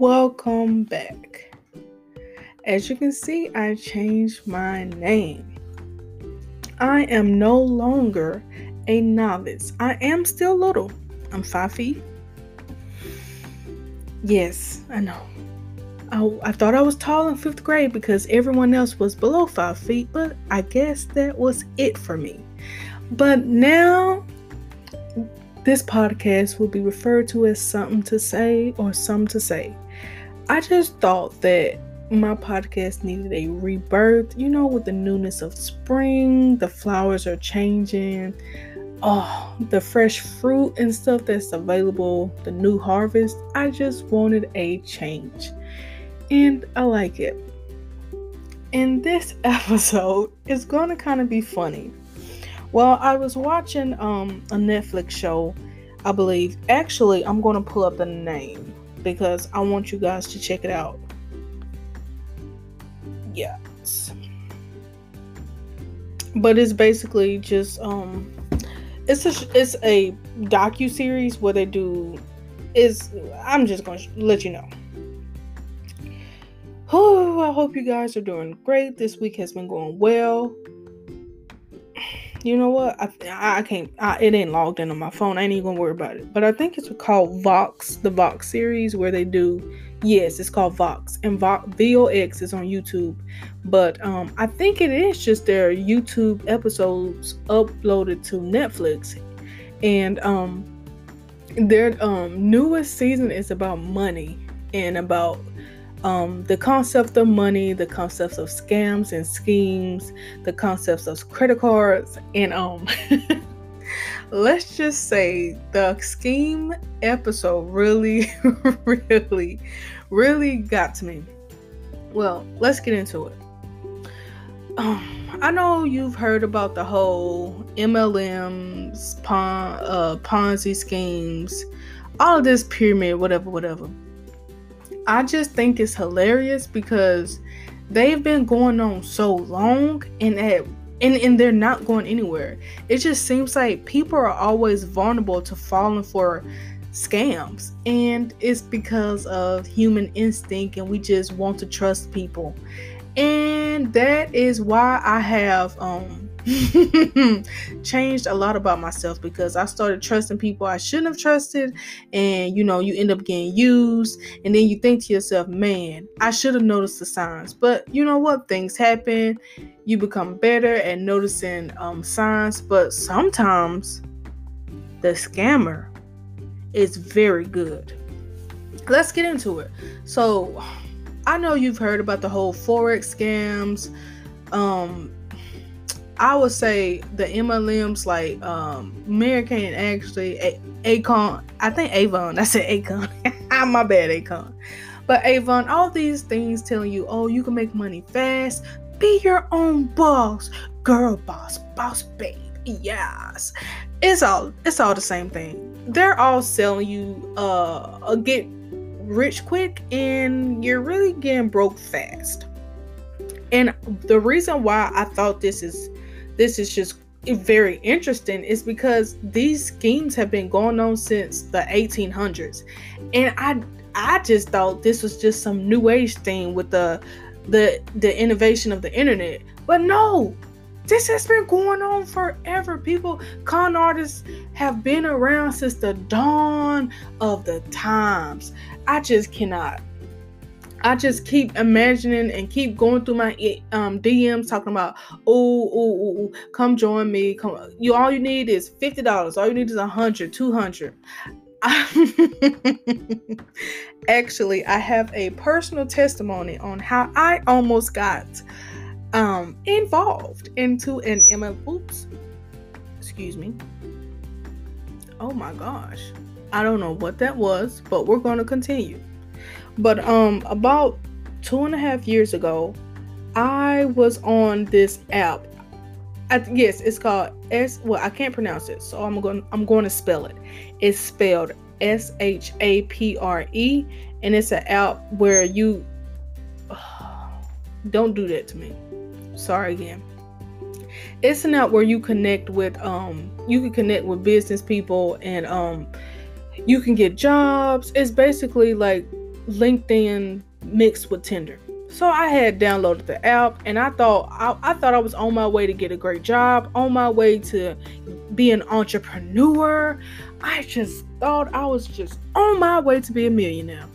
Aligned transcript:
welcome 0.00 0.82
back. 0.84 1.54
As 2.64 2.88
you 2.88 2.96
can 2.96 3.12
see, 3.12 3.50
I 3.54 3.74
changed 3.74 4.46
my 4.46 4.84
name. 4.84 5.44
I 6.78 7.02
am 7.02 7.38
no 7.38 7.60
longer 7.60 8.42
a 8.88 9.02
novice. 9.02 9.74
I 9.78 9.98
am 10.00 10.24
still 10.24 10.56
little. 10.56 10.90
I'm 11.32 11.42
five 11.42 11.72
feet. 11.72 12.02
Yes, 14.24 14.80
I 14.88 15.00
know. 15.00 15.20
I, 16.10 16.48
I 16.48 16.52
thought 16.52 16.74
I 16.74 16.80
was 16.80 16.96
tall 16.96 17.28
in 17.28 17.36
fifth 17.36 17.62
grade 17.62 17.92
because 17.92 18.26
everyone 18.30 18.72
else 18.72 18.98
was 18.98 19.14
below 19.14 19.44
five 19.44 19.76
feet, 19.76 20.08
but 20.12 20.34
I 20.50 20.62
guess 20.62 21.04
that 21.12 21.36
was 21.36 21.66
it 21.76 21.98
for 21.98 22.16
me. 22.16 22.40
But 23.10 23.44
now 23.44 24.24
this 25.64 25.82
podcast 25.82 26.58
will 26.58 26.68
be 26.68 26.80
referred 26.80 27.28
to 27.28 27.44
as 27.44 27.60
something 27.60 28.02
to 28.04 28.18
say 28.18 28.72
or 28.78 28.94
some 28.94 29.26
to 29.26 29.38
say. 29.38 29.76
I 30.50 30.60
just 30.60 30.98
thought 30.98 31.40
that 31.42 31.78
my 32.10 32.34
podcast 32.34 33.04
needed 33.04 33.32
a 33.32 33.46
rebirth, 33.46 34.36
you 34.36 34.48
know, 34.48 34.66
with 34.66 34.84
the 34.84 34.90
newness 34.90 35.42
of 35.42 35.54
spring, 35.54 36.56
the 36.56 36.66
flowers 36.66 37.24
are 37.28 37.36
changing, 37.36 38.34
oh, 39.00 39.56
the 39.70 39.80
fresh 39.80 40.18
fruit 40.18 40.76
and 40.76 40.92
stuff 40.92 41.24
that's 41.24 41.52
available, 41.52 42.34
the 42.42 42.50
new 42.50 42.80
harvest. 42.80 43.36
I 43.54 43.70
just 43.70 44.06
wanted 44.06 44.50
a 44.56 44.78
change. 44.78 45.52
And 46.32 46.64
I 46.74 46.82
like 46.82 47.20
it. 47.20 47.36
And 48.72 49.04
this 49.04 49.36
episode 49.44 50.32
is 50.46 50.64
going 50.64 50.88
to 50.88 50.96
kind 50.96 51.20
of 51.20 51.28
be 51.28 51.40
funny 51.40 51.92
well, 52.72 52.98
I 53.00 53.14
was 53.14 53.36
watching 53.36 53.98
um 54.00 54.42
a 54.50 54.56
Netflix 54.56 55.10
show, 55.12 55.54
I 56.04 56.10
believe. 56.10 56.56
Actually, 56.68 57.24
I'm 57.24 57.40
going 57.40 57.54
to 57.54 57.70
pull 57.70 57.84
up 57.84 57.96
the 57.96 58.06
name 58.06 58.74
because 59.02 59.48
I 59.52 59.60
want 59.60 59.92
you 59.92 59.98
guys 59.98 60.26
to 60.28 60.40
check 60.40 60.64
it 60.64 60.70
out. 60.70 60.98
Yes. 63.34 64.12
But 66.36 66.58
it's 66.58 66.72
basically 66.72 67.38
just 67.38 67.80
um 67.80 68.30
it's 69.08 69.26
a 69.26 69.58
it's 69.58 69.76
a 69.82 70.12
docu 70.42 70.90
series 70.90 71.38
where 71.38 71.52
they 71.52 71.64
do 71.64 72.18
is 72.74 73.10
I'm 73.44 73.66
just 73.66 73.84
going 73.84 73.98
to 73.98 74.08
let 74.16 74.44
you 74.44 74.50
know. 74.50 74.68
Oh, 76.92 77.40
I 77.40 77.52
hope 77.52 77.76
you 77.76 77.82
guys 77.82 78.16
are 78.16 78.20
doing 78.20 78.58
great. 78.64 78.96
This 78.96 79.18
week 79.18 79.36
has 79.36 79.52
been 79.52 79.68
going 79.68 79.98
well 79.98 80.54
you 82.42 82.56
know 82.56 82.70
what? 82.70 83.00
I 83.00 83.58
I 83.58 83.62
can't. 83.62 83.90
I, 83.98 84.18
it 84.20 84.34
ain't 84.34 84.52
logged 84.52 84.80
in 84.80 84.90
on 84.90 84.98
my 84.98 85.10
phone. 85.10 85.38
I 85.38 85.42
ain't 85.42 85.52
even 85.52 85.64
gonna 85.64 85.80
worry 85.80 85.92
about 85.92 86.16
it. 86.16 86.32
But 86.32 86.44
I 86.44 86.52
think 86.52 86.78
it's 86.78 86.90
called 86.98 87.42
Vox, 87.42 87.96
the 87.96 88.10
Vox 88.10 88.48
series, 88.48 88.96
where 88.96 89.10
they 89.10 89.24
do. 89.24 89.78
Yes, 90.02 90.40
it's 90.40 90.48
called 90.48 90.74
Vox, 90.74 91.18
and 91.22 91.38
Vox, 91.38 91.68
VOX 91.76 92.40
is 92.40 92.54
on 92.54 92.64
YouTube. 92.64 93.16
But 93.66 94.02
um, 94.02 94.32
I 94.38 94.46
think 94.46 94.80
it 94.80 94.90
is 94.90 95.22
just 95.22 95.44
their 95.44 95.74
YouTube 95.74 96.42
episodes 96.48 97.34
uploaded 97.48 98.24
to 98.26 98.36
Netflix, 98.36 99.20
and 99.82 100.18
um, 100.20 100.64
their 101.56 102.02
um 102.02 102.50
newest 102.50 102.96
season 102.96 103.30
is 103.30 103.50
about 103.50 103.76
money 103.80 104.38
and 104.72 104.96
about 104.96 105.38
um, 106.04 106.44
the 106.44 106.56
concept 106.56 107.16
of 107.16 107.28
money, 107.28 107.72
the 107.72 107.86
concepts 107.86 108.38
of 108.38 108.48
scams 108.48 109.12
and 109.12 109.26
schemes, 109.26 110.12
the 110.44 110.52
concepts 110.52 111.06
of 111.06 111.28
credit 111.30 111.60
cards, 111.60 112.18
and 112.34 112.52
um, 112.52 112.86
let's 114.30 114.76
just 114.76 115.08
say 115.08 115.56
the 115.72 115.98
scheme 115.98 116.74
episode 117.02 117.68
really, 117.70 118.32
really, 118.84 119.58
really 120.10 120.56
got 120.56 120.94
to 120.96 121.04
me. 121.04 121.24
Well, 122.12 122.46
let's 122.58 122.80
get 122.80 122.94
into 122.94 123.26
it. 123.26 123.36
Um, 124.78 125.38
I 125.42 125.50
know 125.50 125.84
you've 125.84 126.14
heard 126.14 126.42
about 126.42 126.74
the 126.74 126.84
whole 126.84 127.64
MLMs, 127.76 129.22
Pon- 129.22 129.78
uh, 129.82 130.16
Ponzi 130.22 130.74
schemes, 130.74 131.64
all 132.18 132.38
of 132.38 132.44
this 132.44 132.64
pyramid, 132.64 133.16
whatever, 133.16 133.50
whatever. 133.50 133.90
I 135.10 135.24
just 135.24 135.50
think 135.50 135.80
it's 135.80 135.92
hilarious 135.92 136.68
because 136.68 137.40
they've 137.90 138.22
been 138.22 138.44
going 138.44 138.78
on 138.78 139.02
so 139.02 139.34
long 139.34 140.04
and 140.20 140.38
at 140.38 140.64
and, 141.00 141.16
and 141.16 141.40
they're 141.40 141.50
not 141.50 141.84
going 141.84 142.06
anywhere. 142.06 142.58
It 142.88 142.98
just 142.98 143.26
seems 143.26 143.56
like 143.56 143.84
people 143.86 144.16
are 144.16 144.30
always 144.30 144.84
vulnerable 144.84 145.42
to 145.42 145.56
falling 145.56 146.04
for 146.04 146.44
scams 146.92 147.72
and 147.86 148.34
it's 148.38 148.60
because 148.62 149.26
of 149.26 149.66
human 149.66 150.12
instinct 150.14 150.76
and 150.76 150.88
we 150.88 151.00
just 151.00 151.32
want 151.32 151.58
to 151.58 151.66
trust 151.66 152.12
people. 152.12 152.54
And 153.16 153.92
that 153.92 154.32
is 154.32 154.62
why 154.62 155.02
I 155.04 155.18
have 155.18 155.76
um 155.80 156.19
changed 157.82 158.26
a 158.26 158.34
lot 158.34 158.56
about 158.56 158.80
myself 158.80 159.20
because 159.20 159.56
I 159.56 159.64
started 159.66 160.02
trusting 160.02 160.38
people 160.38 160.66
I 160.66 160.76
shouldn't 160.76 161.08
have 161.08 161.18
trusted, 161.18 161.74
and 162.12 162.56
you 162.56 162.64
know, 162.64 162.80
you 162.80 162.94
end 162.94 163.10
up 163.10 163.24
getting 163.24 163.56
used, 163.56 164.20
and 164.44 164.54
then 164.54 164.68
you 164.68 164.78
think 164.78 165.04
to 165.06 165.12
yourself, 165.12 165.48
man, 165.48 166.08
I 166.20 166.30
should 166.30 166.54
have 166.54 166.62
noticed 166.62 166.98
the 166.98 167.06
signs. 167.06 167.54
But 167.54 167.92
you 167.94 168.04
know 168.04 168.18
what? 168.18 168.48
Things 168.48 168.76
happen, 168.76 169.38
you 169.84 169.98
become 169.98 170.36
better 170.36 170.76
at 170.76 170.98
noticing 170.98 171.72
um, 171.78 172.02
signs, 172.02 172.60
but 172.60 172.92
sometimes 172.92 174.02
the 175.00 175.08
scammer 175.08 175.88
is 176.72 176.96
very 176.96 177.44
good. 177.44 177.92
Let's 178.88 179.12
get 179.12 179.24
into 179.24 179.60
it. 179.60 179.70
So, 180.04 180.62
I 181.26 181.38
know 181.38 181.54
you've 181.54 181.78
heard 181.78 182.00
about 182.00 182.22
the 182.22 182.28
whole 182.28 182.52
forex 182.52 183.14
scams. 183.14 183.94
Um, 184.52 185.12
I 186.20 186.36
would 186.36 186.52
say 186.52 186.98
the 187.16 187.24
MLMs 187.24 188.04
like 188.04 188.40
um 188.42 188.92
American 189.08 189.72
actually 189.74 190.38
a- 190.38 190.60
Acon. 190.84 191.42
I 191.60 191.70
think 191.70 191.92
Avon. 191.94 192.38
I 192.38 192.44
said 192.44 192.68
Acon. 192.68 193.08
My 193.70 193.82
bad, 193.82 194.10
Acon. 194.10 194.52
But 195.06 195.24
Avon, 195.24 195.68
all 195.68 195.90
these 195.90 196.22
things 196.22 196.62
telling 196.62 196.92
you, 196.92 197.06
oh, 197.08 197.26
you 197.26 197.42
can 197.42 197.54
make 197.54 197.74
money 197.74 198.04
fast. 198.06 198.64
Be 198.98 199.18
your 199.24 199.48
own 199.50 199.86
boss, 199.86 200.50
girl 200.82 201.16
boss, 201.16 201.58
boss 201.74 202.02
babe. 202.02 202.36
Yes, 202.66 203.54
it's 204.02 204.22
all 204.22 204.52
it's 204.66 204.78
all 204.78 204.94
the 204.94 205.00
same 205.00 205.30
thing. 205.30 205.74
They're 205.88 206.20
all 206.20 206.42
selling 206.42 206.86
you 206.86 207.34
uh 207.38 207.98
a 208.06 208.16
get 208.18 208.46
rich 209.04 209.46
quick, 209.46 209.82
and 209.90 210.62
you're 210.62 210.82
really 210.82 211.14
getting 211.14 211.48
broke 211.48 211.78
fast. 211.78 212.44
And 213.52 213.74
the 214.02 214.20
reason 214.20 214.62
why 214.62 214.92
I 214.94 215.04
thought 215.04 215.40
this 215.40 215.62
is 215.62 215.88
this 216.40 216.58
is 216.58 216.74
just 216.74 216.94
very 217.26 217.76
interesting 217.82 218.42
is 218.42 218.62
because 218.62 219.18
these 219.22 219.62
schemes 219.62 220.14
have 220.14 220.30
been 220.30 220.48
going 220.48 220.80
on 220.80 220.96
since 220.96 221.42
the 221.42 221.58
1800s 221.58 222.62
and 223.12 223.34
i 223.36 223.62
i 223.94 224.18
just 224.20 224.48
thought 224.48 224.82
this 224.82 225.02
was 225.02 225.20
just 225.20 225.42
some 225.42 225.68
new 225.68 225.90
age 225.90 226.16
thing 226.18 226.54
with 226.54 226.70
the 226.70 226.98
the 227.48 227.82
the 227.96 228.20
innovation 228.20 228.72
of 228.72 228.80
the 228.80 228.92
internet. 228.98 229.42
But 229.66 229.80
no 229.82 230.34
this 230.86 231.06
has 231.06 231.24
been 231.24 231.46
going 231.46 231.82
on 231.82 232.04
forever. 232.04 232.76
People 232.76 233.20
con 233.44 233.76
artists 233.76 234.24
have 234.54 234.82
been 234.82 235.06
around 235.06 235.52
since 235.52 235.74
the 235.74 235.94
dawn 235.94 236.92
of 237.20 237.44
the 237.44 237.60
times. 237.70 238.52
I 238.88 239.00
just 239.00 239.30
cannot 239.30 239.80
I 240.82 240.96
just 240.96 241.26
keep 241.26 241.56
imagining 241.56 242.30
and 242.30 242.48
keep 242.48 242.76
going 242.76 243.04
through 243.04 243.16
my 243.16 243.32
um, 243.72 244.00
DMs 244.00 244.48
talking 244.48 244.72
about, 244.72 244.96
oh, 245.26 245.70
oh, 245.72 246.30
oh, 246.32 246.32
come 246.52 246.76
join 246.76 247.12
me. 247.12 247.34
Come, 247.34 247.58
you 247.78 247.94
all 247.94 248.10
you 248.10 248.18
need 248.18 248.48
is 248.48 248.68
fifty 248.68 249.02
dollars. 249.02 249.36
All 249.36 249.46
you 249.46 249.54
need 249.54 249.70
is 249.70 249.76
a 249.76 249.86
hundred, 249.86 250.32
two 250.32 250.52
hundred. 250.52 250.94
Actually, 254.08 254.64
I 254.64 254.78
have 254.78 255.12
a 255.14 255.30
personal 255.30 255.84
testimony 255.86 256.56
on 256.58 256.78
how 256.78 257.12
I 257.14 257.40
almost 257.46 257.92
got 257.92 258.26
um, 259.12 259.56
involved 259.66 260.48
into 260.56 261.00
an 261.00 261.18
ML. 261.18 261.68
Oops, 261.68 262.06
excuse 262.98 263.36
me. 263.36 263.54
Oh 265.20 265.32
my 265.32 265.52
gosh, 265.52 266.00
I 266.52 266.62
don't 266.62 266.80
know 266.80 266.92
what 266.92 267.18
that 267.18 267.36
was, 267.36 267.82
but 267.90 268.06
we're 268.06 268.18
going 268.18 268.38
to 268.38 268.44
continue. 268.44 268.98
But 269.80 269.98
um 270.06 270.42
about 270.46 270.98
two 271.42 271.64
and 271.64 271.74
a 271.74 271.78
half 271.78 272.06
years 272.06 272.34
ago, 272.34 272.74
I 273.34 273.86
was 273.86 274.22
on 274.22 274.66
this 274.66 274.98
app. 275.10 275.46
I, 276.30 276.44
yes, 276.52 276.80
it's 276.80 276.98
called 276.98 277.32
S. 277.50 277.80
Well, 277.84 278.00
I 278.00 278.10
can't 278.10 278.32
pronounce 278.32 278.68
it, 278.68 278.82
so 278.82 279.02
I'm 279.02 279.20
going. 279.20 279.44
I'm 279.52 279.64
going 279.64 279.84
to 279.84 279.90
spell 279.90 280.26
it. 280.26 280.36
It's 280.80 280.98
spelled 280.98 281.52
S 281.80 282.12
H 282.20 282.52
A 282.60 282.82
P 282.82 283.16
R 283.18 283.46
E, 283.52 283.84
and 284.22 284.34
it's 284.34 284.52
an 284.52 284.62
app 284.66 285.00
where 285.14 285.42
you 285.44 285.84
don't 287.90 288.14
do 288.14 288.28
that 288.28 288.46
to 288.48 288.56
me. 288.56 288.74
Sorry 289.34 289.72
again. 289.72 290.02
It's 291.22 291.44
an 291.44 291.54
app 291.54 291.70
where 291.70 291.82
you 291.82 291.98
connect 292.00 292.50
with 292.50 292.78
um 292.80 293.30
you 293.48 293.60
can 293.60 293.72
connect 293.72 294.04
with 294.04 294.22
business 294.22 294.62
people 294.62 295.18
and 295.22 295.46
um 295.46 295.86
you 296.66 296.80
can 296.80 296.94
get 296.94 297.16
jobs. 297.16 297.90
It's 297.94 298.10
basically 298.10 298.74
like 298.74 299.06
LinkedIn 299.52 300.42
mixed 300.64 301.10
with 301.10 301.22
Tinder. 301.22 301.58
So 301.90 302.08
I 302.08 302.28
had 302.28 302.60
downloaded 302.60 303.06
the 303.06 303.24
app 303.26 303.60
and 303.66 303.78
I 303.78 303.90
thought 303.90 304.28
I, 304.30 304.56
I, 304.70 304.74
thought 304.74 304.94
I 304.94 304.98
was 304.98 305.12
on 305.12 305.34
my 305.34 305.46
way 305.46 305.66
to 305.66 305.72
get 305.72 305.90
a 305.90 305.96
great 305.96 306.22
job, 306.22 306.70
on 306.74 306.92
my 306.92 307.10
way 307.10 307.38
to 307.40 307.76
be 308.34 308.52
an 308.52 308.62
entrepreneur. 308.62 310.00
I 310.40 310.62
just 310.62 311.04
thought 311.18 311.52
I 311.52 311.66
was 311.66 311.88
just 311.88 312.20
on 312.36 312.60
my 312.60 312.78
way 312.78 313.00
to 313.00 313.12
be 313.12 313.26
a 313.26 313.30
millionaire. 313.30 313.86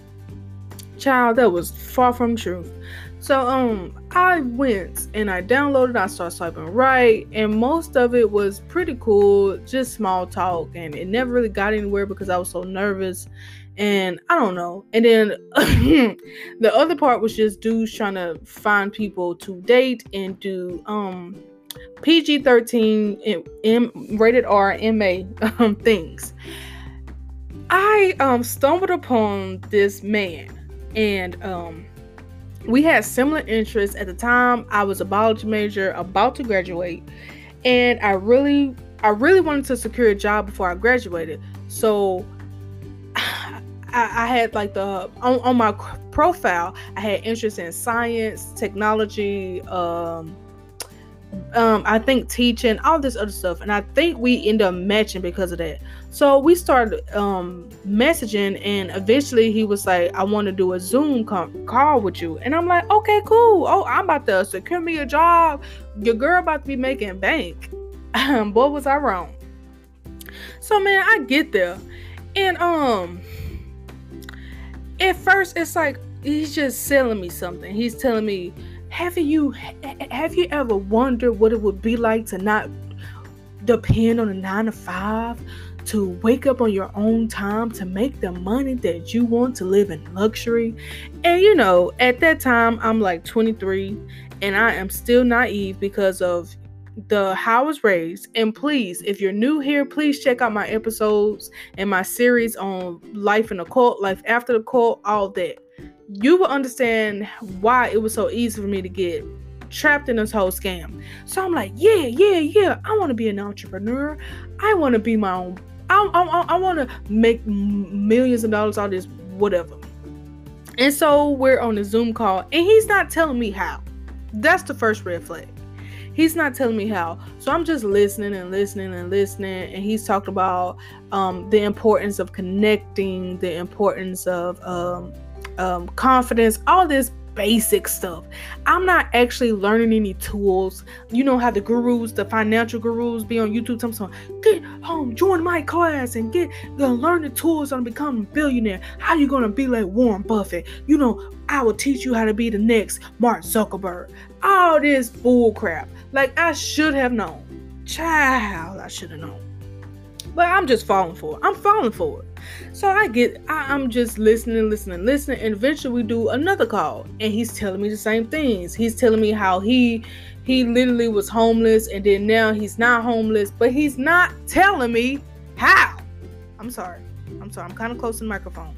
Child, 1.00 1.38
that 1.38 1.52
was 1.52 1.72
far 1.72 2.12
from 2.12 2.36
truth. 2.36 2.72
So 3.20 3.40
um 3.48 3.98
I 4.12 4.42
went 4.42 5.08
and 5.14 5.32
I 5.32 5.42
downloaded, 5.42 5.96
I 5.96 6.08
started 6.08 6.36
swiping 6.36 6.66
right, 6.66 7.26
and 7.32 7.58
most 7.58 7.96
of 7.96 8.14
it 8.14 8.30
was 8.30 8.60
pretty 8.68 8.98
cool, 9.00 9.58
just 9.66 9.94
small 9.94 10.28
talk, 10.28 10.70
and 10.76 10.94
it 10.96 11.08
never 11.08 11.32
really 11.32 11.50
got 11.50 11.74
anywhere 11.74 12.06
because 12.06 12.30
I 12.30 12.38
was 12.38 12.50
so 12.50 12.64
nervous 12.64 13.28
and 13.78 14.20
I 14.30 14.36
don't 14.36 14.56
know. 14.56 14.86
And 14.94 15.06
then 15.06 15.30
the 15.56 16.72
other 16.74 16.96
part 16.96 17.22
was 17.22 17.36
just 17.36 17.62
dudes 17.62 17.94
trying 17.94 18.16
to 18.16 18.40
find 18.46 18.92
people 18.92 19.36
to 19.36 19.62
date 19.62 20.08
and 20.14 20.40
do 20.40 20.84
um 20.86 21.36
PG 22.02 22.44
13 22.44 23.44
M 23.64 23.92
rated 24.18 24.46
R 24.46 24.78
MA 24.94 25.24
um, 25.60 25.76
things. 25.76 26.34
I 27.70 28.16
um 28.20 28.44
stumbled 28.44 28.92
upon 28.92 29.62
this 29.70 30.04
man 30.04 30.48
and 30.96 31.42
um 31.44 31.86
we 32.68 32.82
had 32.82 33.06
similar 33.06 33.42
interests 33.42 33.96
at 33.96 34.08
the 34.08 34.14
time. 34.14 34.66
I 34.70 34.84
was 34.84 35.00
a 35.00 35.06
biology 35.06 35.48
major 35.48 35.92
about 35.92 36.36
to 36.36 36.44
graduate 36.44 37.04
and 37.64 38.00
I 38.00 38.12
really 38.12 38.76
I 39.04 39.10
really 39.10 39.42
wanted 39.42 39.66
to 39.66 39.78
secure 39.78 40.10
a 40.10 40.16
job 40.16 40.46
before 40.46 40.72
I 40.72 40.76
graduated. 40.76 41.42
So 41.68 42.26
I, 43.96 44.24
I 44.24 44.28
had 44.28 44.54
like 44.54 44.74
the 44.74 45.10
on, 45.22 45.40
on, 45.40 45.56
my 45.56 45.72
profile, 46.12 46.76
I 46.98 47.00
had 47.00 47.24
interest 47.24 47.60
in 47.60 47.72
science, 47.72 48.52
technology, 48.52 49.62
um, 49.64 50.36
um, 51.54 51.84
I 51.86 52.00
think 52.00 52.30
teaching, 52.30 52.78
all 52.80 53.00
this 53.00 53.16
other 53.16 53.32
stuff, 53.32 53.62
and 53.62 53.72
I 53.72 53.82
think 53.94 54.18
we 54.18 54.46
end 54.48 54.62
up 54.62 54.74
matching 54.74 55.22
because 55.22 55.54
of 55.54 55.60
that. 55.60 55.80
So 56.10 56.38
we 56.38 56.56
started 56.56 57.10
um, 57.16 57.70
messaging, 57.88 58.62
and 58.66 58.92
eventually 58.92 59.54
he 59.54 59.64
was 59.64 59.86
like, 59.86 60.14
"I 60.14 60.24
want 60.24 60.46
to 60.48 60.52
do 60.52 60.74
a 60.74 60.80
Zoom 60.80 61.24
com- 61.24 61.66
call 61.66 62.02
with 62.02 62.22
you," 62.22 62.38
and 62.40 62.54
I'm 62.54 62.68
like, 62.68 62.90
"Okay, 62.92 63.22
cool. 63.26 63.66
Oh, 63.66 63.86
I'm 63.86 64.04
about 64.04 64.26
to 64.28 64.44
secure 64.44 64.82
me 64.82 64.98
a 64.98 65.06
job. 65.06 65.64
Your 66.02 66.16
girl 66.16 66.40
about 66.40 66.64
to 66.64 66.68
be 66.68 66.76
making 66.76 67.20
bank." 67.20 67.70
Boy, 68.14 68.68
was 68.68 68.86
I 68.86 68.98
wrong. 68.98 69.34
So 70.60 70.82
man, 70.82 71.02
I 71.08 71.20
get 71.26 71.54
there, 71.54 71.78
and 72.36 72.58
um, 72.58 73.22
at 75.00 75.16
first 75.16 75.58
it's 75.58 75.76
like 75.76 76.00
he's 76.24 76.56
just 76.56 76.84
selling 76.84 77.22
me 77.22 77.30
something. 77.30 77.74
He's 77.74 77.96
telling 77.96 78.26
me, 78.26 78.54
"Have 78.90 79.18
you 79.18 79.52
have 80.12 80.36
you 80.36 80.48
ever 80.52 80.76
wondered 80.76 81.34
what 81.34 81.52
it 81.52 81.62
would 81.62 81.82
be 81.82 81.98
like 81.98 82.26
to 82.28 82.38
not 82.38 82.70
depend 83.66 84.20
on 84.20 84.30
a 84.30 84.34
9 84.34 84.66
to 84.66 84.72
5, 84.72 85.42
to 85.86 86.10
wake 86.22 86.46
up 86.46 86.62
on 86.62 86.72
your 86.72 86.92
own 86.96 87.28
time 87.28 87.72
to 87.72 87.86
make 87.86 88.22
the 88.22 88.32
money 88.32 88.74
that 88.76 89.14
you 89.14 89.26
want 89.26 89.56
to 89.58 89.66
live 89.66 89.92
in 89.92 90.02
luxury?" 90.14 90.76
And 91.24 91.42
you 91.42 91.56
know, 91.56 91.92
at 92.00 92.20
that 92.22 92.40
time 92.40 92.80
I'm 92.82 93.02
like 93.02 93.24
23 93.24 93.98
and 94.42 94.56
I 94.56 94.74
am 94.74 94.90
still 94.90 95.24
naive 95.24 95.80
because 95.80 96.22
of 96.22 96.56
the 97.08 97.36
how 97.36 97.64
I 97.64 97.66
was 97.66 97.84
raised. 97.84 98.28
And 98.36 98.54
please, 98.54 99.02
if 99.02 99.20
you're 99.20 99.32
new 99.32 99.60
here, 99.60 99.86
please 99.86 100.20
check 100.24 100.42
out 100.42 100.54
my 100.54 100.68
episodes 100.68 101.52
and 101.78 101.90
my 101.90 102.02
series 102.02 102.56
on 102.56 103.02
life 103.14 103.52
in 103.52 103.58
the 103.58 103.66
cult, 103.66 104.02
life 104.02 104.22
after 104.26 104.54
the 104.54 104.64
cult, 104.64 105.02
all 105.06 105.30
that. 105.30 105.58
You 106.08 106.38
will 106.38 106.48
understand 106.48 107.28
why 107.62 107.90
it 107.90 108.02
was 108.02 108.14
so 108.14 108.30
easy 108.30 108.62
for 108.62 108.68
me 108.68 108.82
to 108.82 108.90
get 108.90 109.26
trapped 109.70 110.08
in 110.08 110.18
this 110.18 110.32
whole 110.32 110.52
scam. 110.52 111.04
So 111.26 111.44
I'm 111.44 111.54
like, 111.54 111.72
yeah, 111.76 112.06
yeah, 112.06 112.38
yeah. 112.38 112.80
I 112.86 112.98
want 112.98 113.10
to 113.10 113.16
be 113.16 113.28
an 113.28 113.40
entrepreneur. 113.40 114.18
I 114.62 114.74
want 114.76 114.94
to 114.94 115.00
be 115.00 115.18
my 115.18 115.34
own. 115.34 115.58
I, 115.90 116.10
I, 116.14 116.56
I 116.56 116.58
want 116.58 116.80
to 116.80 116.88
make 117.12 117.46
millions 117.46 118.44
of 118.44 118.52
dollars 118.52 118.78
out 118.78 118.86
of 118.86 118.92
this, 118.92 119.08
whatever. 119.38 119.76
And 120.78 120.94
so 120.94 121.30
we're 121.30 121.60
on 121.60 121.78
a 121.78 121.84
Zoom 121.84 122.14
call, 122.14 122.40
and 122.40 122.66
he's 122.66 122.86
not 122.86 123.10
telling 123.10 123.40
me 123.40 123.52
how. 123.52 123.82
That's 124.34 124.64
the 124.64 124.74
first 124.74 125.06
red 125.06 125.24
flag. 125.24 125.48
He's 126.16 126.36
not 126.36 126.56
telling 126.56 126.78
me 126.78 126.88
how. 126.88 127.20
So 127.40 127.52
I'm 127.52 127.66
just 127.66 127.84
listening 127.84 128.34
and 128.34 128.50
listening 128.50 128.94
and 128.94 129.10
listening. 129.10 129.74
And 129.74 129.84
he's 129.84 130.06
talked 130.08 130.28
about 130.28 130.78
um, 131.12 131.50
the 131.50 131.62
importance 131.62 132.20
of 132.20 132.32
connecting, 132.32 133.38
the 133.40 133.56
importance 133.56 134.26
of 134.26 134.60
um, 134.64 135.14
um, 135.58 135.88
confidence, 135.90 136.60
all 136.68 136.88
this 136.88 137.12
basic 137.36 137.88
stuff. 137.88 138.24
I'm 138.66 138.86
not 138.86 139.08
actually 139.14 139.52
learning 139.52 139.94
any 139.94 140.16
tools. 140.16 140.84
You 141.12 141.24
know 141.24 141.38
how 141.38 141.52
the 141.52 141.62
gurus, 141.62 142.14
the 142.14 142.26
financial 142.26 142.80
gurus, 142.80 143.24
be 143.24 143.38
on 143.40 143.52
YouTube. 143.52 143.94
Some 143.94 144.12
get 144.42 144.64
home, 144.82 145.16
join 145.16 145.44
my 145.44 145.62
class, 145.62 146.16
and 146.16 146.34
get 146.34 146.50
the 146.78 146.88
learn 146.88 147.22
the 147.22 147.30
tools 147.30 147.72
on 147.72 147.84
becoming 147.84 148.24
a 148.24 148.34
billionaire. 148.34 148.82
How 148.98 149.16
you 149.16 149.28
gonna 149.28 149.50
be 149.50 149.68
like 149.68 149.86
Warren 149.86 150.24
Buffett? 150.24 150.66
You 150.88 150.98
know, 150.98 151.32
I 151.50 151.62
will 151.62 151.76
teach 151.76 152.06
you 152.06 152.14
how 152.14 152.26
to 152.26 152.34
be 152.34 152.50
the 152.50 152.58
next 152.58 153.00
Mark 153.20 153.44
Zuckerberg. 153.44 154.10
All 154.42 154.82
this 154.82 155.10
bull 155.10 155.54
crap. 155.54 155.90
Like 156.12 156.38
I 156.40 156.54
should 156.54 156.94
have 156.96 157.12
known. 157.12 157.44
Child, 157.86 158.80
I 158.80 158.88
should 158.88 159.12
have 159.12 159.20
known. 159.20 159.45
But 160.36 160.50
I'm 160.50 160.68
just 160.68 160.86
falling 160.86 161.16
for 161.16 161.38
it. 161.38 161.40
I'm 161.44 161.56
falling 161.56 161.94
for 161.94 162.22
it. 162.22 162.26
So 162.74 162.90
I 162.90 163.08
get, 163.08 163.42
I, 163.48 163.74
am 163.74 163.90
just 163.90 164.20
listening, 164.20 164.70
listening, 164.70 165.06
listening, 165.06 165.40
and 165.40 165.56
eventually 165.56 165.94
we 165.94 166.04
do 166.04 166.30
another 166.30 166.66
call, 166.66 167.08
and 167.22 167.34
he's 167.34 167.54
telling 167.54 167.82
me 167.82 167.90
the 167.90 167.98
same 167.98 168.28
things. 168.28 168.76
He's 168.76 168.96
telling 168.96 169.22
me 169.22 169.32
how 169.32 169.62
he, 169.62 170.04
he 170.44 170.66
literally 170.66 171.08
was 171.08 171.30
homeless, 171.30 171.88
and 171.88 172.04
then 172.04 172.28
now 172.28 172.54
he's 172.54 172.78
not 172.78 173.04
homeless, 173.04 173.50
but 173.50 173.72
he's 173.72 173.98
not 173.98 174.34
telling 174.46 174.92
me 174.92 175.22
how. 175.56 175.98
I'm 176.60 176.70
sorry. 176.70 177.02
I'm 177.42 177.52
sorry. 177.52 177.70
I'm 177.70 177.76
kind 177.76 177.94
of 177.94 177.98
close 177.98 178.18
to 178.18 178.26
the 178.26 178.30
microphone, 178.30 178.76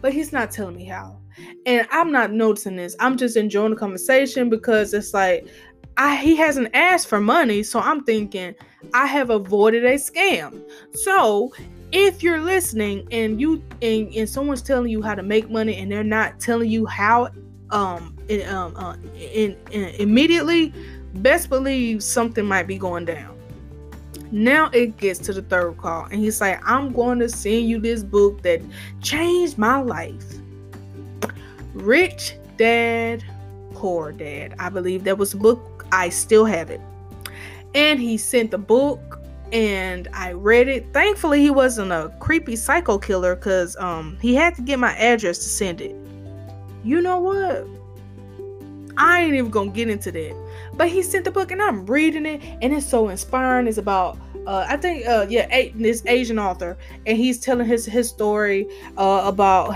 but 0.00 0.12
he's 0.12 0.32
not 0.32 0.50
telling 0.50 0.76
me 0.76 0.86
how. 0.86 1.18
And 1.66 1.86
I'm 1.90 2.10
not 2.10 2.32
noticing 2.32 2.76
this. 2.76 2.96
I'm 2.98 3.16
just 3.16 3.36
enjoying 3.36 3.70
the 3.70 3.76
conversation 3.76 4.48
because 4.50 4.92
it's 4.92 5.14
like 5.14 5.46
I 5.96 6.16
he 6.16 6.36
hasn't 6.36 6.68
asked 6.74 7.08
for 7.08 7.20
money, 7.20 7.62
so 7.62 7.80
I'm 7.80 8.04
thinking 8.04 8.54
I 8.92 9.06
have 9.06 9.30
avoided 9.30 9.84
a 9.84 9.94
scam. 9.94 10.62
So 10.92 11.52
if 11.92 12.22
you're 12.22 12.40
listening 12.42 13.08
and 13.10 13.40
you 13.40 13.62
and, 13.80 14.12
and 14.14 14.28
someone's 14.28 14.62
telling 14.62 14.90
you 14.90 15.02
how 15.02 15.14
to 15.14 15.22
make 15.22 15.48
money 15.50 15.76
and 15.76 15.90
they're 15.90 16.04
not 16.04 16.38
telling 16.40 16.70
you 16.70 16.84
how 16.86 17.30
um, 17.70 18.16
in, 18.28 18.46
um 18.48 18.76
uh, 18.76 18.96
in, 19.18 19.56
in 19.70 19.84
immediately, 19.96 20.72
best 21.14 21.48
believe 21.48 22.02
something 22.02 22.44
might 22.44 22.66
be 22.66 22.76
going 22.76 23.04
down. 23.04 23.34
Now 24.32 24.70
it 24.72 24.96
gets 24.96 25.20
to 25.20 25.32
the 25.32 25.42
third 25.42 25.78
call, 25.78 26.04
and 26.06 26.20
he's 26.20 26.40
like, 26.40 26.60
I'm 26.68 26.92
going 26.92 27.20
to 27.20 27.28
send 27.28 27.68
you 27.68 27.78
this 27.78 28.02
book 28.02 28.42
that 28.42 28.60
changed 29.00 29.56
my 29.56 29.78
life. 29.78 30.24
Rich 31.74 32.36
Dad, 32.56 33.22
Poor 33.72 34.10
Dad. 34.10 34.54
I 34.58 34.68
believe 34.68 35.04
that 35.04 35.16
was 35.16 35.34
a 35.34 35.36
book 35.36 35.75
I 35.96 36.10
still 36.10 36.44
have 36.44 36.70
it. 36.70 36.80
And 37.74 37.98
he 37.98 38.18
sent 38.18 38.50
the 38.50 38.58
book 38.58 39.18
and 39.50 40.08
I 40.12 40.32
read 40.32 40.68
it. 40.68 40.92
Thankfully, 40.92 41.40
he 41.40 41.50
wasn't 41.50 41.90
a 41.90 42.12
creepy 42.20 42.54
psycho 42.54 42.98
killer 42.98 43.34
because 43.34 43.76
um 43.76 44.18
he 44.20 44.34
had 44.34 44.54
to 44.56 44.62
get 44.62 44.78
my 44.78 44.94
address 44.96 45.38
to 45.38 45.48
send 45.48 45.80
it. 45.80 45.96
You 46.84 47.00
know 47.00 47.18
what? 47.18 47.66
I 48.98 49.22
ain't 49.22 49.34
even 49.34 49.50
gonna 49.50 49.70
get 49.70 49.88
into 49.88 50.12
that. 50.12 50.36
But 50.74 50.90
he 50.90 51.02
sent 51.02 51.24
the 51.24 51.30
book 51.30 51.50
and 51.50 51.62
I'm 51.62 51.86
reading 51.86 52.26
it 52.26 52.42
and 52.60 52.74
it's 52.74 52.86
so 52.86 53.08
inspiring. 53.08 53.66
It's 53.66 53.78
about 53.78 54.18
uh, 54.46 54.66
I 54.68 54.76
think 54.76 55.06
uh, 55.06 55.26
yeah, 55.28 55.48
a- 55.50 55.72
this 55.74 56.04
Asian 56.06 56.38
author 56.38 56.76
and 57.06 57.16
he's 57.16 57.38
telling 57.40 57.66
his 57.66 57.86
his 57.86 58.08
story 58.08 58.68
uh, 58.98 59.22
about 59.24 59.74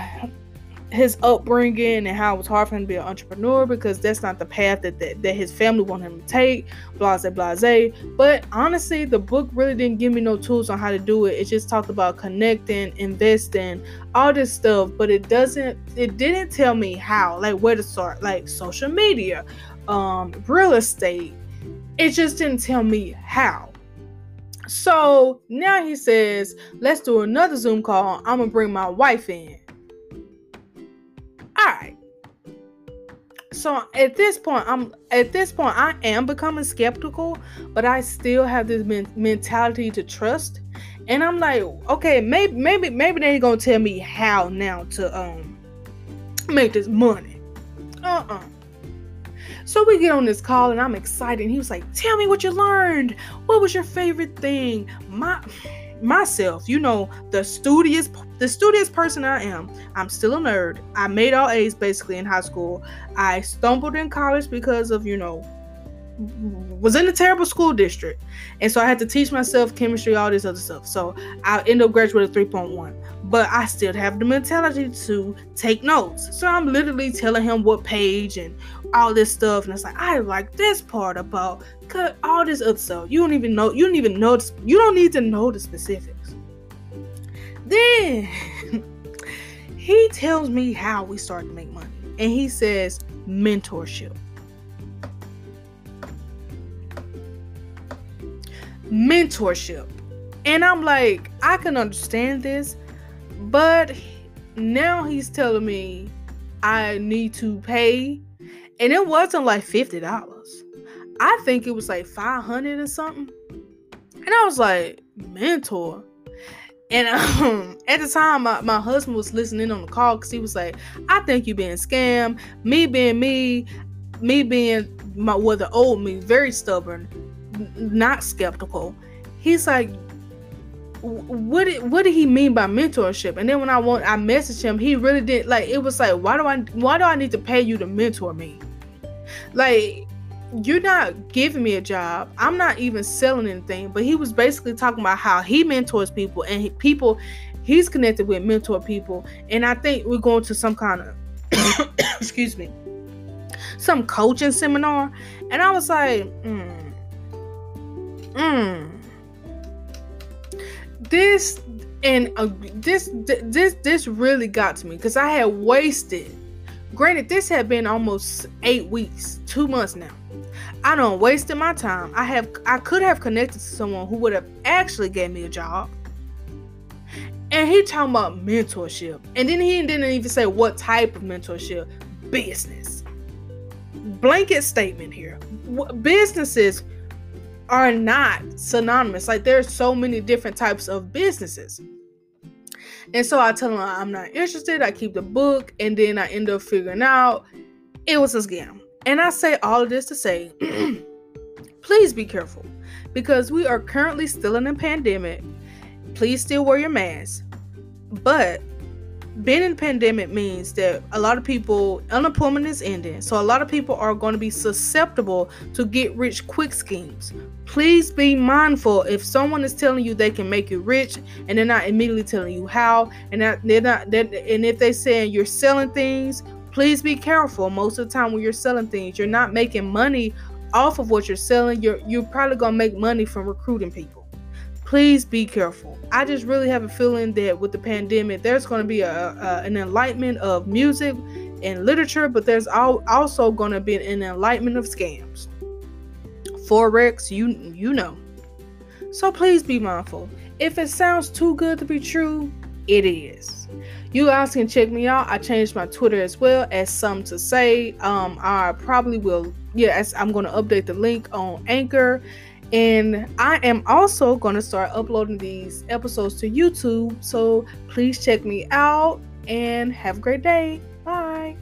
his 0.91 1.17
upbringing 1.23 2.07
and 2.07 2.17
how 2.17 2.35
it 2.35 2.37
was 2.37 2.47
hard 2.47 2.67
for 2.67 2.75
him 2.75 2.81
to 2.81 2.87
be 2.87 2.95
an 2.95 3.03
entrepreneur 3.03 3.65
because 3.65 3.99
that's 3.99 4.21
not 4.21 4.39
the 4.39 4.45
path 4.45 4.81
that, 4.81 4.99
that, 4.99 5.21
that 5.21 5.35
his 5.35 5.51
family 5.51 5.83
wanted 5.83 6.11
him 6.11 6.21
to 6.21 6.27
take, 6.27 6.67
blase, 6.97 7.25
blase. 7.29 7.93
But 8.17 8.45
honestly, 8.51 9.05
the 9.05 9.19
book 9.19 9.49
really 9.53 9.75
didn't 9.75 9.99
give 9.99 10.13
me 10.13 10.21
no 10.21 10.35
tools 10.35 10.69
on 10.69 10.77
how 10.77 10.91
to 10.91 10.99
do 10.99 11.25
it. 11.25 11.31
It 11.31 11.45
just 11.45 11.69
talked 11.69 11.89
about 11.89 12.17
connecting, 12.17 12.95
investing, 12.97 13.83
all 14.13 14.33
this 14.33 14.51
stuff, 14.51 14.91
but 14.97 15.09
it 15.09 15.29
doesn't, 15.29 15.79
it 15.95 16.17
didn't 16.17 16.51
tell 16.51 16.75
me 16.75 16.93
how, 16.95 17.39
like 17.39 17.57
where 17.59 17.75
to 17.75 17.83
start, 17.83 18.21
like 18.21 18.49
social 18.49 18.89
media, 18.89 19.45
um, 19.87 20.33
real 20.47 20.73
estate. 20.73 21.33
It 21.97 22.11
just 22.11 22.37
didn't 22.37 22.59
tell 22.59 22.83
me 22.83 23.11
how. 23.11 23.71
So 24.67 25.41
now 25.49 25.85
he 25.85 25.95
says, 25.95 26.55
let's 26.79 27.01
do 27.01 27.21
another 27.21 27.57
Zoom 27.57 27.83
call. 27.83 28.17
I'm 28.25 28.39
gonna 28.39 28.47
bring 28.47 28.71
my 28.71 28.87
wife 28.87 29.29
in. 29.29 29.60
So 33.61 33.83
at 33.93 34.15
this 34.15 34.39
point, 34.39 34.63
I'm 34.67 34.91
at 35.11 35.31
this 35.31 35.51
point 35.51 35.77
I 35.77 35.93
am 36.01 36.25
becoming 36.25 36.63
skeptical, 36.63 37.37
but 37.73 37.85
I 37.85 38.01
still 38.01 38.43
have 38.43 38.67
this 38.67 38.83
men- 38.83 39.13
mentality 39.15 39.91
to 39.91 40.01
trust. 40.01 40.61
And 41.07 41.23
I'm 41.23 41.37
like, 41.37 41.61
okay, 41.87 42.21
maybe 42.21 42.53
maybe 42.53 42.89
maybe 42.89 43.19
they're 43.19 43.37
gonna 43.37 43.57
tell 43.57 43.77
me 43.77 43.99
how 43.99 44.49
now 44.49 44.85
to 44.95 45.15
um 45.15 45.59
make 46.49 46.73
this 46.73 46.87
money. 46.87 47.39
Uh-uh. 48.03 48.41
So 49.65 49.83
we 49.85 49.99
get 49.99 50.11
on 50.11 50.25
this 50.25 50.41
call 50.41 50.71
and 50.71 50.81
I'm 50.81 50.95
excited. 50.95 51.43
And 51.43 51.51
he 51.51 51.59
was 51.59 51.69
like, 51.69 51.83
Tell 51.93 52.17
me 52.17 52.25
what 52.25 52.43
you 52.43 52.49
learned. 52.49 53.15
What 53.45 53.61
was 53.61 53.75
your 53.75 53.83
favorite 53.83 54.35
thing? 54.37 54.89
My 55.07 55.39
myself, 56.01 56.67
you 56.67 56.79
know, 56.79 57.09
the 57.31 57.43
studious 57.43 58.09
the 58.39 58.47
studious 58.47 58.89
person 58.89 59.23
I 59.23 59.43
am. 59.43 59.69
I'm 59.95 60.09
still 60.09 60.33
a 60.33 60.37
nerd. 60.37 60.79
I 60.95 61.07
made 61.07 61.33
all 61.33 61.49
A's 61.49 61.75
basically 61.75 62.17
in 62.17 62.25
high 62.25 62.41
school. 62.41 62.83
I 63.15 63.41
stumbled 63.41 63.95
in 63.95 64.09
college 64.09 64.49
because 64.49 64.89
of, 64.89 65.05
you 65.05 65.17
know, 65.17 65.45
was 66.79 66.95
in 66.95 67.07
a 67.07 67.11
terrible 67.11 67.45
school 67.45 67.73
district. 67.73 68.23
And 68.59 68.71
so 68.71 68.81
I 68.81 68.85
had 68.85 68.99
to 68.99 69.05
teach 69.05 69.31
myself 69.31 69.75
chemistry, 69.75 70.15
all 70.15 70.29
this 70.31 70.45
other 70.45 70.59
stuff. 70.59 70.85
So 70.87 71.15
I 71.43 71.61
end 71.67 71.81
up 71.81 71.91
graduating 71.91 72.33
3.1. 72.33 72.95
But 73.31 73.49
I 73.49 73.65
still 73.65 73.93
have 73.93 74.19
the 74.19 74.25
mentality 74.25 74.89
to 74.89 75.35
take 75.55 75.81
notes. 75.83 76.37
So 76.37 76.45
I'm 76.45 76.67
literally 76.67 77.11
telling 77.11 77.43
him 77.43 77.63
what 77.63 77.83
page 77.83 78.37
and 78.37 78.55
all 78.93 79.13
this 79.13 79.31
stuff. 79.31 79.63
And 79.65 79.73
it's 79.73 79.83
like, 79.83 79.95
I 79.97 80.19
like 80.19 80.51
this 80.51 80.81
part 80.81 81.17
about 81.17 81.63
cut 81.87 82.17
all 82.23 82.45
this 82.45 82.61
other 82.61 82.77
stuff. 82.77 83.09
You 83.09 83.21
don't 83.21 83.33
even 83.33 83.55
know, 83.55 83.71
you 83.71 83.85
don't 83.85 83.95
even 83.95 84.19
know, 84.19 84.37
you 84.65 84.77
don't 84.77 84.95
need 84.95 85.13
to 85.13 85.21
know 85.21 85.49
the 85.49 85.59
specifics. 85.59 86.35
Then 87.65 88.27
he 89.77 90.09
tells 90.09 90.49
me 90.49 90.73
how 90.73 91.03
we 91.03 91.17
start 91.17 91.45
to 91.45 91.53
make 91.53 91.71
money. 91.71 91.87
And 92.19 92.29
he 92.29 92.49
says 92.49 92.99
mentorship. 93.27 94.15
mentorship. 98.91 99.87
And 100.45 100.65
I'm 100.65 100.83
like, 100.83 101.31
I 101.41 101.57
can 101.57 101.77
understand 101.77 102.43
this, 102.43 102.75
but 103.49 103.95
now 104.55 105.03
he's 105.03 105.29
telling 105.29 105.65
me 105.65 106.09
I 106.63 106.97
need 106.99 107.33
to 107.35 107.59
pay. 107.61 108.21
And 108.79 108.91
it 108.91 109.05
wasn't 109.05 109.45
like 109.45 109.63
$50. 109.63 110.63
I 111.19 111.41
think 111.45 111.67
it 111.67 111.71
was 111.71 111.87
like 111.87 112.05
500 112.05 112.79
or 112.79 112.87
something. 112.87 113.29
And 114.15 114.29
I 114.29 114.45
was 114.45 114.57
like, 114.57 115.01
mentor. 115.15 116.03
And 116.89 117.07
um, 117.07 117.77
at 117.87 117.99
the 117.99 118.07
time, 118.07 118.43
my, 118.43 118.61
my 118.61 118.79
husband 118.79 119.15
was 119.15 119.33
listening 119.33 119.71
on 119.71 119.81
the 119.81 119.87
call 119.87 120.17
because 120.17 120.31
he 120.31 120.39
was 120.39 120.55
like, 120.55 120.75
I 121.09 121.19
think 121.21 121.47
you 121.47 121.55
being 121.55 121.77
scammed. 121.77 122.39
Me 122.63 122.87
being 122.87 123.19
me, 123.19 123.65
me 124.19 124.43
being 124.43 124.99
my 125.15 125.35
well, 125.35 125.57
the 125.57 125.69
old 125.69 126.01
me, 126.01 126.15
very 126.19 126.51
stubborn 126.51 127.07
not 127.75 128.23
skeptical. 128.23 128.95
He's 129.39 129.67
like, 129.67 129.89
what 131.01 131.65
did, 131.65 131.91
what 131.91 132.03
did 132.03 132.13
he 132.13 132.25
mean 132.25 132.53
by 132.53 132.65
mentorship? 132.65 133.37
And 133.37 133.47
then 133.47 133.59
when 133.59 133.69
I 133.69 133.77
want 133.77 134.03
I 134.05 134.15
messaged 134.15 134.61
him, 134.61 134.77
he 134.77 134.95
really 134.95 135.21
did 135.21 135.45
like 135.45 135.67
it 135.67 135.79
was 135.79 135.99
like, 135.99 136.13
why 136.13 136.37
do 136.37 136.45
I 136.45 136.57
why 136.73 136.97
do 136.97 137.03
I 137.03 137.15
need 137.15 137.31
to 137.31 137.37
pay 137.37 137.61
you 137.61 137.77
to 137.77 137.87
mentor 137.87 138.33
me? 138.33 138.59
Like 139.53 140.07
you're 140.63 140.81
not 140.81 141.29
giving 141.31 141.63
me 141.63 141.75
a 141.75 141.81
job. 141.81 142.31
I'm 142.37 142.57
not 142.57 142.77
even 142.77 143.03
selling 143.03 143.47
anything. 143.47 143.89
But 143.89 144.03
he 144.03 144.15
was 144.15 144.33
basically 144.33 144.73
talking 144.73 144.99
about 144.99 145.17
how 145.17 145.41
he 145.41 145.63
mentors 145.63 146.11
people 146.11 146.43
and 146.43 146.61
he, 146.61 146.69
people 146.71 147.17
he's 147.63 147.89
connected 147.89 148.27
with 148.27 148.43
mentor 148.43 148.81
people. 148.81 149.25
And 149.49 149.65
I 149.65 149.75
think 149.75 150.05
we're 150.05 150.17
going 150.17 150.43
to 150.43 150.55
some 150.55 150.75
kind 150.75 151.01
of 151.01 151.89
excuse 152.19 152.57
me, 152.57 152.69
some 153.77 154.05
coaching 154.05 154.51
seminar. 154.51 155.11
And 155.49 155.61
I 155.61 155.71
was 155.71 155.89
like, 155.89 156.23
mm, 156.43 156.81
Mm. 158.33 159.00
This 161.11 161.59
and 162.03 162.31
uh, 162.37 162.47
this 162.75 163.09
this 163.43 163.75
this 163.83 164.07
really 164.07 164.47
got 164.47 164.77
to 164.77 164.87
me 164.87 164.95
because 164.95 165.17
I 165.17 165.29
had 165.29 165.45
wasted. 165.45 166.35
Granted, 166.95 167.27
this 167.29 167.47
had 167.47 167.69
been 167.69 167.85
almost 167.85 168.47
eight 168.63 168.87
weeks, 168.87 169.39
two 169.45 169.67
months 169.67 169.95
now. 169.95 170.09
I 170.83 170.95
don't 170.95 171.19
wasted 171.19 171.57
my 171.57 171.73
time. 171.73 172.13
I 172.15 172.23
have 172.23 172.49
I 172.65 172.79
could 172.79 173.01
have 173.01 173.19
connected 173.19 173.59
to 173.59 173.59
someone 173.59 174.07
who 174.07 174.15
would 174.17 174.31
have 174.31 174.47
actually 174.63 175.09
gave 175.09 175.31
me 175.31 175.43
a 175.43 175.49
job. 175.49 175.89
And 177.51 177.69
he 177.69 177.83
talking 177.83 178.11
about 178.11 178.45
mentorship. 178.45 179.19
And 179.35 179.49
then 179.49 179.59
he 179.59 179.81
didn't 179.85 180.09
even 180.09 180.29
say 180.29 180.45
what 180.45 180.77
type 180.77 181.17
of 181.17 181.23
mentorship. 181.23 181.89
Business. 182.29 183.03
Blanket 183.93 184.61
statement 184.61 185.13
here. 185.13 185.37
Businesses 186.01 186.83
are 187.71 187.91
not 187.93 188.59
synonymous. 188.59 189.27
Like 189.27 189.43
there's 189.43 189.73
so 189.73 189.95
many 189.95 190.19
different 190.19 190.57
types 190.57 190.87
of 190.87 191.11
businesses. 191.11 191.79
And 193.13 193.25
so 193.25 193.39
I 193.39 193.53
tell 193.53 193.69
them 193.69 193.79
I'm 193.79 194.11
not 194.11 194.29
interested. 194.29 194.81
I 194.81 194.91
keep 194.91 195.13
the 195.13 195.21
book, 195.21 195.73
and 195.79 195.97
then 195.97 196.17
I 196.17 196.27
end 196.27 196.49
up 196.49 196.61
figuring 196.61 197.01
out 197.01 197.45
it 198.05 198.19
was 198.19 198.35
a 198.35 198.39
scam. 198.39 198.81
And 199.05 199.19
I 199.19 199.29
say 199.31 199.57
all 199.63 199.81
of 199.81 199.89
this 199.89 200.05
to 200.05 200.15
say, 200.15 200.51
please 201.81 202.13
be 202.13 202.25
careful 202.25 202.65
because 203.13 203.51
we 203.51 203.65
are 203.65 203.79
currently 203.79 204.27
still 204.27 204.55
in 204.57 204.67
a 204.67 204.73
pandemic. 204.73 205.41
Please 206.13 206.41
still 206.41 206.63
wear 206.65 206.77
your 206.77 206.89
mask. 206.89 207.43
But 208.11 208.61
being 209.43 209.63
in 209.63 209.75
pandemic 209.75 210.29
means 210.29 210.73
that 210.73 211.01
a 211.13 211.19
lot 211.19 211.37
of 211.37 211.43
people 211.43 212.01
unemployment 212.11 212.65
is 212.65 212.81
ending. 212.81 213.21
So 213.21 213.39
a 213.39 213.41
lot 213.41 213.61
of 213.61 213.69
people 213.69 213.95
are 213.95 214.13
going 214.13 214.33
to 214.33 214.37
be 214.37 214.49
susceptible 214.49 215.49
to 215.73 215.85
get 215.85 216.15
rich 216.15 216.45
quick 216.47 216.73
schemes. 216.73 217.33
Please 217.65 218.11
be 218.11 218.35
mindful 218.35 219.03
if 219.03 219.23
someone 219.23 219.63
is 219.63 219.73
telling 219.73 220.03
you 220.03 220.13
they 220.13 220.31
can 220.31 220.49
make 220.49 220.69
you 220.69 220.81
rich 220.81 221.17
and 221.47 221.57
they're 221.57 221.65
not 221.65 221.87
immediately 221.87 222.23
telling 222.23 222.53
you 222.53 222.67
how 222.67 223.09
and 223.31 223.41
they're 223.41 223.81
not 223.81 224.11
they're, 224.11 224.29
and 224.47 224.65
if 224.65 224.77
they're 224.77 224.91
saying 224.91 225.31
you're 225.31 225.45
selling 225.45 225.89
things 225.91 226.43
please 226.71 227.01
be 227.01 227.15
careful. 227.15 227.69
Most 227.69 227.99
of 227.99 228.07
the 228.07 228.13
time 228.13 228.33
when 228.33 228.41
you're 228.41 228.51
selling 228.51 228.87
things 228.87 229.17
you're 229.17 229.27
not 229.27 229.53
making 229.53 229.89
money 229.89 230.33
off 230.73 230.99
of 230.99 231.09
what 231.09 231.27
you're 231.27 231.37
selling. 231.37 231.81
You're 231.81 231.99
you're 232.05 232.23
probably 232.23 232.57
going 232.57 232.73
to 232.73 232.77
make 232.77 232.95
money 232.95 233.25
from 233.25 233.47
recruiting 233.47 233.91
people 233.91 234.20
please 234.91 235.23
be 235.23 235.45
careful. 235.45 235.97
I 236.11 236.25
just 236.25 236.45
really 236.45 236.67
have 236.67 236.83
a 236.83 236.89
feeling 236.89 237.31
that 237.35 237.57
with 237.57 237.71
the 237.71 237.77
pandemic, 237.77 238.41
there's 238.41 238.65
going 238.65 238.81
to 238.81 238.87
be 238.87 238.99
a, 238.99 239.29
a, 239.29 239.61
an 239.63 239.77
enlightenment 239.77 240.37
of 240.39 240.67
music 240.67 241.15
and 241.63 241.85
literature, 241.85 242.27
but 242.27 242.45
there's 242.45 242.67
al- 242.67 243.01
also 243.07 243.53
going 243.53 243.71
to 243.71 243.79
be 243.79 243.95
an 243.95 244.21
enlightenment 244.21 244.75
of 244.75 244.83
scams. 244.83 245.47
Forex, 246.67 247.31
you 247.31 247.47
you 247.73 247.93
know. 247.93 248.17
So 249.13 249.31
please 249.31 249.63
be 249.63 249.79
mindful. 249.79 250.27
If 250.59 250.77
it 250.77 250.89
sounds 250.89 251.29
too 251.29 251.55
good 251.55 251.79
to 251.79 251.85
be 251.85 251.97
true, 251.97 252.51
it 252.87 253.05
is. 253.05 253.69
You 254.11 254.25
guys 254.25 254.51
can 254.51 254.67
check 254.67 254.89
me 254.89 255.07
out. 255.07 255.29
I 255.29 255.37
changed 255.37 255.73
my 255.73 255.85
Twitter 255.85 256.21
as 256.21 256.37
well 256.37 256.67
as 256.69 256.89
some 256.89 257.23
to 257.23 257.39
say. 257.39 257.93
Um, 257.99 258.37
I 258.41 258.73
probably 258.73 259.19
will. 259.19 259.53
Yes, 259.73 260.13
I'm 260.17 260.33
going 260.33 260.43
to 260.43 260.51
update 260.51 260.85
the 260.85 260.93
link 260.93 261.29
on 261.31 261.63
Anchor 261.69 262.21
and 262.73 263.27
I 263.37 263.57
am 263.63 263.83
also 263.85 264.35
going 264.35 264.55
to 264.55 264.61
start 264.61 264.91
uploading 264.93 265.37
these 265.37 265.83
episodes 265.89 266.35
to 266.41 266.49
YouTube. 266.49 267.21
So 267.23 267.65
please 267.89 268.23
check 268.23 268.45
me 268.45 268.67
out 268.71 269.19
and 269.47 269.91
have 269.93 270.17
a 270.17 270.19
great 270.19 270.41
day. 270.41 270.81
Bye. 271.03 271.57